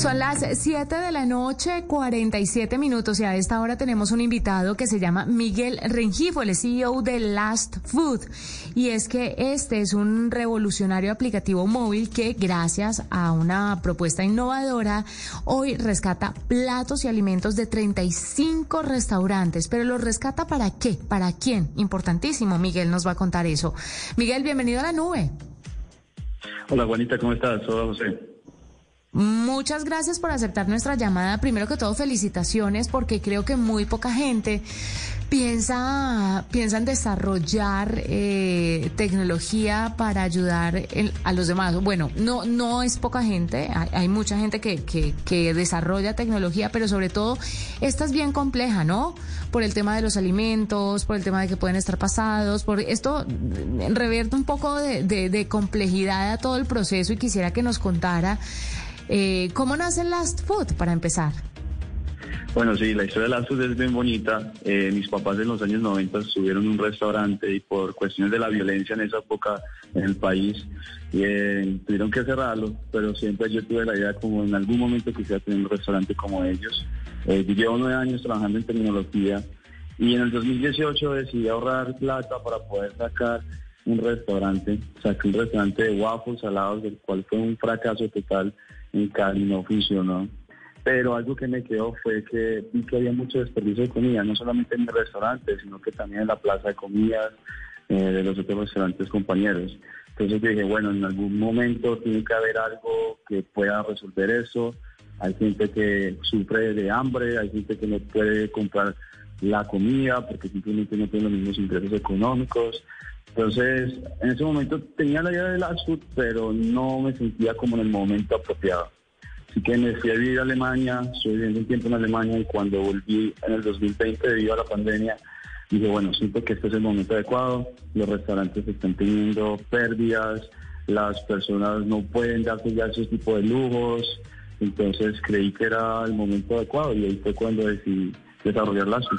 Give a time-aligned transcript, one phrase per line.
[0.00, 4.74] Son las 7 de la noche, 47 minutos y a esta hora tenemos un invitado
[4.74, 8.20] que se llama Miguel Rengifo, el CEO de Last Food.
[8.74, 15.04] Y es que este es un revolucionario aplicativo móvil que gracias a una propuesta innovadora
[15.44, 19.68] hoy rescata platos y alimentos de 35 restaurantes.
[19.68, 20.94] Pero los rescata para qué?
[20.94, 21.68] ¿Para quién?
[21.76, 22.58] Importantísimo.
[22.58, 23.74] Miguel nos va a contar eso.
[24.16, 25.30] Miguel, bienvenido a la nube.
[26.70, 27.60] Hola Juanita, ¿cómo estás?
[27.68, 28.39] Hola José.
[29.12, 31.38] Muchas gracias por aceptar nuestra llamada.
[31.38, 34.62] Primero que todo, felicitaciones porque creo que muy poca gente
[35.28, 40.82] piensa, piensa en desarrollar eh, tecnología para ayudar
[41.24, 41.74] a los demás.
[41.82, 46.86] Bueno, no, no es poca gente, hay, mucha gente que, que, que, desarrolla tecnología, pero
[46.86, 47.36] sobre todo
[47.80, 49.14] esta es bien compleja, ¿no?
[49.50, 52.78] Por el tema de los alimentos, por el tema de que pueden estar pasados, por
[52.80, 53.24] esto
[53.88, 57.78] revierte un poco de, de, de complejidad a todo el proceso y quisiera que nos
[57.78, 58.38] contara
[59.08, 61.32] eh, ¿Cómo nace Last Food, para empezar?
[62.54, 64.52] Bueno, sí, la historia de Last Food es bien bonita.
[64.64, 68.38] Eh, mis papás en los años 90 estuvieron en un restaurante y por cuestiones de
[68.38, 69.62] la violencia en esa época
[69.94, 70.66] en el país
[71.12, 75.40] eh, tuvieron que cerrarlo, pero siempre yo tuve la idea como en algún momento quisiera
[75.40, 76.84] tener un restaurante como ellos.
[77.26, 79.44] llevo nueve años trabajando en tecnología
[79.98, 83.42] y en el 2018 decidí ahorrar plata para poder sacar
[83.86, 88.52] un restaurante, saqué un restaurante de waffles salados, del cual fue un fracaso total
[88.92, 90.28] en Cali no.
[90.82, 94.34] Pero algo que me quedó fue que vi que había mucho desperdicio de comida, no
[94.34, 97.32] solamente en mi restaurante, sino que también en la plaza de comidas
[97.88, 99.78] eh, de los otros restaurantes compañeros.
[100.10, 104.74] Entonces dije, bueno, en algún momento tiene que haber algo que pueda resolver eso.
[105.18, 108.94] Hay gente que sufre de hambre, hay gente que no puede comprar
[109.40, 112.82] la comida porque simplemente no tiene los mismos ingresos económicos.
[113.28, 117.76] Entonces, en ese momento tenía la idea de la food, pero no me sentía como
[117.76, 118.90] en el momento apropiado.
[119.50, 122.44] Así que me fui a vivir a Alemania, estoy viviendo un tiempo en Alemania y
[122.44, 125.16] cuando volví en el 2020 debido a la pandemia,
[125.70, 130.48] dije, bueno, siento que este es el momento adecuado, los restaurantes están teniendo pérdidas,
[130.86, 134.20] las personas no pueden darse ya ese tipo de lujos,
[134.60, 138.12] entonces creí que era el momento adecuado y ahí fue cuando decidí
[138.44, 139.18] desarrollar la SUD.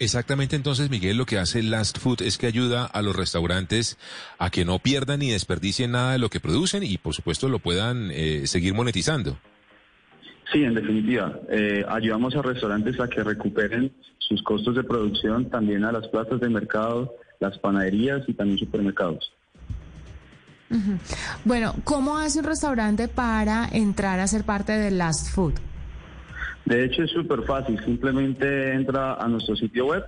[0.00, 3.96] Exactamente, entonces, Miguel, lo que hace Last Food es que ayuda a los restaurantes
[4.38, 7.60] a que no pierdan ni desperdicien nada de lo que producen y, por supuesto, lo
[7.60, 9.38] puedan eh, seguir monetizando.
[10.52, 11.38] Sí, en definitiva.
[11.48, 16.40] Eh, ayudamos a restaurantes a que recuperen sus costos de producción, también a las plazas
[16.40, 19.32] de mercado, las panaderías y también supermercados.
[21.44, 25.54] Bueno, ¿cómo hace un restaurante para entrar a ser parte de Last Food?
[26.64, 27.78] De hecho, es súper fácil.
[27.84, 30.04] Simplemente entra a nuestro sitio web,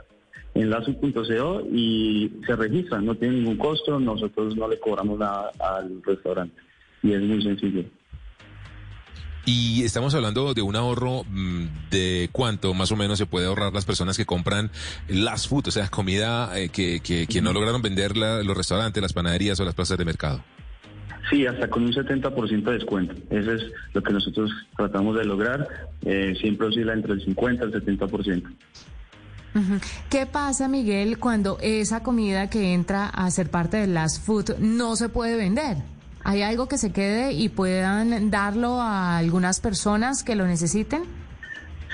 [0.54, 3.00] enlazo.co, y se registra.
[3.00, 4.00] No tiene ningún costo.
[4.00, 6.56] Nosotros no le cobramos nada al restaurante.
[7.02, 7.84] Y es muy sencillo.
[9.44, 13.72] Y estamos hablando de un ahorro mm, de cuánto más o menos se puede ahorrar
[13.72, 14.72] las personas que compran
[15.06, 19.12] las food, o sea, comida eh, que, que, que, no lograron vender los restaurantes, las
[19.12, 20.42] panaderías o las plazas de mercado.
[21.30, 23.14] Sí, hasta con un 70% de descuento.
[23.30, 25.68] Eso es lo que nosotros tratamos de lograr.
[26.04, 28.42] Eh, siempre oscila entre el 50 y el 70%.
[30.10, 34.96] ¿Qué pasa, Miguel, cuando esa comida que entra a ser parte de las food no
[34.96, 35.78] se puede vender?
[36.22, 41.04] ¿Hay algo que se quede y puedan darlo a algunas personas que lo necesiten?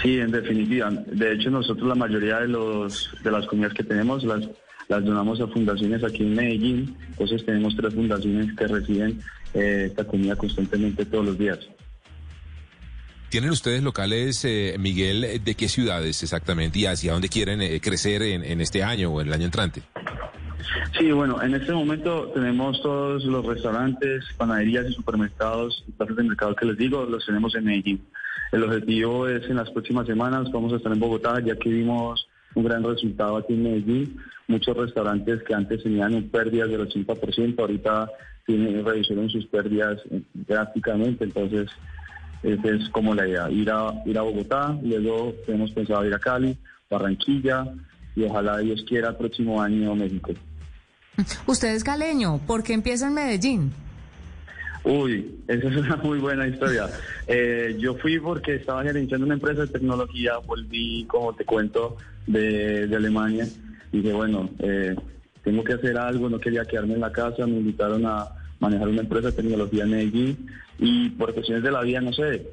[0.03, 0.91] Sí, en definitiva.
[0.91, 4.48] De hecho, nosotros la mayoría de los de las comidas que tenemos las
[4.88, 6.97] las donamos a fundaciones aquí en Medellín.
[7.10, 9.20] Entonces tenemos tres fundaciones que reciben
[9.54, 11.59] eh, esta comida constantemente todos los días.
[13.32, 18.21] ¿Tienen ustedes locales, eh, Miguel, de qué ciudades exactamente y hacia dónde quieren eh, crecer
[18.21, 19.82] en, este año o en el año entrante?
[20.98, 26.54] Sí, bueno, en este momento tenemos todos los restaurantes, panaderías y supermercados plazas de mercado
[26.54, 28.04] que les digo, los tenemos en Medellín.
[28.53, 32.28] El objetivo es en las próximas semanas, vamos a estar en Bogotá, ya que vimos
[32.54, 34.16] un gran resultado aquí en Medellín.
[34.48, 38.10] Muchos restaurantes que antes tenían pérdidas del 80%, ahorita
[38.46, 41.71] tienen, reducieron sus pérdidas eh, drásticamente, entonces
[42.42, 46.18] esa es como la idea, ir a, ir a Bogotá, luego tenemos pensado ir a
[46.18, 46.56] Cali,
[46.91, 47.72] Barranquilla
[48.16, 50.32] y ojalá Dios quiera el próximo año México.
[51.47, 53.72] Usted es caleño, ¿por qué empieza en Medellín?
[54.84, 56.88] Uy, esa es una muy buena historia.
[57.26, 61.96] Eh, yo fui porque estaba gerenciando una empresa de tecnología, volví, como te cuento,
[62.26, 63.46] de, Alemania.
[63.92, 64.96] Y dije, bueno, eh,
[65.44, 69.02] tengo que hacer algo, no quería quedarme en la casa, me invitaron a manejar una
[69.02, 70.46] empresa de tecnología en Medellín
[70.78, 72.46] y por cuestiones de la vida, no sé,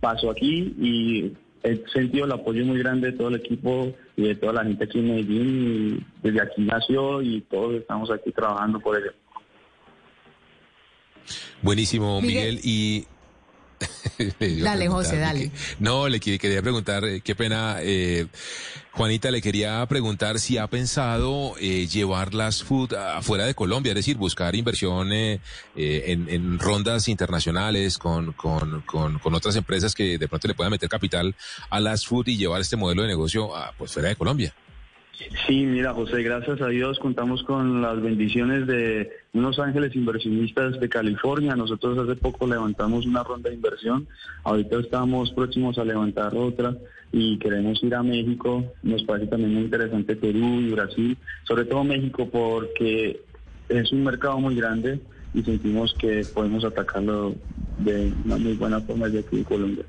[0.00, 1.32] paso aquí y
[1.62, 4.84] he sentido el apoyo muy grande de todo el equipo y de toda la gente
[4.84, 9.12] aquí en Medellín y desde aquí nació y todos estamos aquí trabajando por ello.
[11.62, 12.60] Buenísimo, Miguel.
[12.62, 13.06] Y
[14.62, 15.50] dale, José, dale.
[15.78, 18.26] no, le quería preguntar, eh, qué pena, eh,
[18.96, 23.96] Juanita, le quería preguntar si ha pensado eh, llevar las food afuera de Colombia, es
[23.96, 25.40] decir, buscar inversión eh,
[25.74, 30.70] en, en, rondas internacionales con, con, con, con, otras empresas que de pronto le puedan
[30.70, 31.34] meter capital
[31.68, 34.54] a las food y llevar este modelo de negocio a, pues fuera de Colombia.
[35.46, 40.88] Sí, mira, José, gracias a Dios contamos con las bendiciones de unos ángeles inversionistas de
[40.88, 41.56] California.
[41.56, 44.06] Nosotros hace poco levantamos una ronda de inversión.
[44.44, 46.76] Ahorita estamos próximos a levantar otra
[47.12, 48.64] y queremos ir a México.
[48.82, 53.20] Nos parece también muy interesante Perú y Brasil, sobre todo México porque
[53.68, 55.00] es un mercado muy grande
[55.32, 57.34] y sentimos que podemos atacarlo
[57.78, 59.84] de una muy buena forma de aquí Colombia.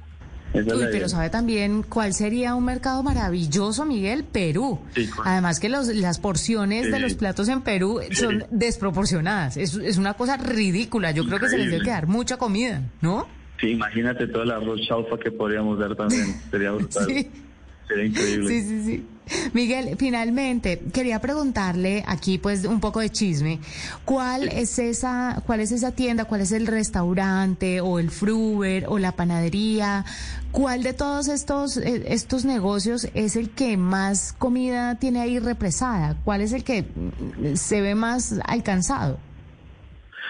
[0.53, 4.79] Uy, pero sabe también cuál sería un mercado maravilloso, Miguel, Perú.
[5.23, 9.57] Además que los, las porciones de los platos en Perú son desproporcionadas.
[9.57, 11.11] Es, es, una cosa ridícula.
[11.11, 13.27] Yo creo que se les debe quedar mucha comida, ¿no?
[13.59, 16.35] Sí, imagínate todo el arroz chaufa que podríamos dar también.
[16.51, 17.07] Sería brutal.
[17.87, 18.47] Sería increíble.
[18.47, 19.05] Sí, sí, sí.
[19.53, 23.59] Miguel, finalmente quería preguntarle aquí pues un poco de chisme.
[24.05, 28.99] ¿Cuál es esa cuál es esa tienda, cuál es el restaurante o el fruber o
[28.99, 30.05] la panadería?
[30.51, 36.15] ¿Cuál de todos estos eh, estos negocios es el que más comida tiene ahí represada?
[36.23, 39.19] ¿Cuál es el que mm, se ve más alcanzado?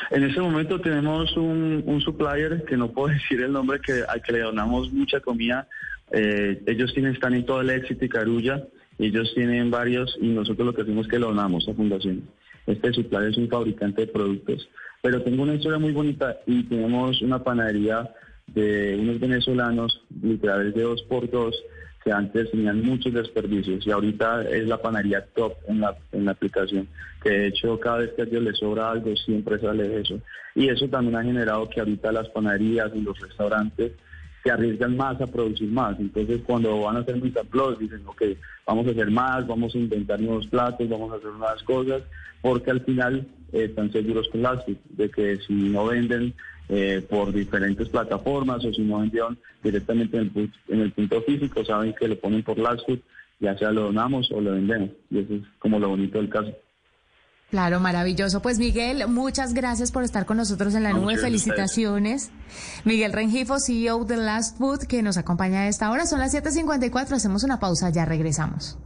[0.10, 4.32] En ese momento tenemos un, supplier que no puedo decir el nombre que al que
[4.32, 5.68] le donamos mucha comida
[6.12, 8.64] eh, ellos tienen, están en todo el éxito y Carulla,
[9.00, 12.24] ellos tienen varios y nosotros lo que hacemos es que lo donamos a fundación.
[12.66, 14.68] Este supplier es un fabricante de productos.
[15.02, 18.10] Pero tengo una historia muy bonita y tenemos una panadería
[18.48, 21.56] de unos venezolanos, literales de dos por dos,
[22.04, 26.32] que antes tenían muchos desperdicios y ahorita es la panadería top en la, en la
[26.32, 26.88] aplicación,
[27.22, 30.20] que de hecho cada vez que a ellos les sobra algo siempre sale eso.
[30.56, 33.92] Y eso también ha generado que ahorita las panaderías y los restaurantes
[34.50, 36.00] arriesgan más a producir más.
[36.00, 38.24] Entonces, cuando van a hacer mis uploads, dicen, ok,
[38.66, 42.04] vamos a hacer más, vamos a inventar nuevos platos, vamos a hacer nuevas cosas,
[42.42, 46.34] porque al final eh, están seguros con las de que si no venden
[46.70, 51.64] eh, por diferentes plataformas o si no vendieron directamente en el, en el punto físico,
[51.64, 53.00] saben que lo ponen por Lastfood,
[53.40, 54.90] ya sea lo donamos o lo vendemos.
[55.10, 56.54] Y eso es como lo bonito del caso.
[57.50, 58.42] Claro, maravilloso.
[58.42, 61.18] Pues Miguel, muchas gracias por estar con nosotros en la nube.
[61.18, 62.30] Felicitaciones.
[62.84, 66.06] Miguel Rengifo, CEO de Last Food, que nos acompaña a esta hora.
[66.06, 68.78] Son las 7.54, hacemos una pausa, ya regresamos.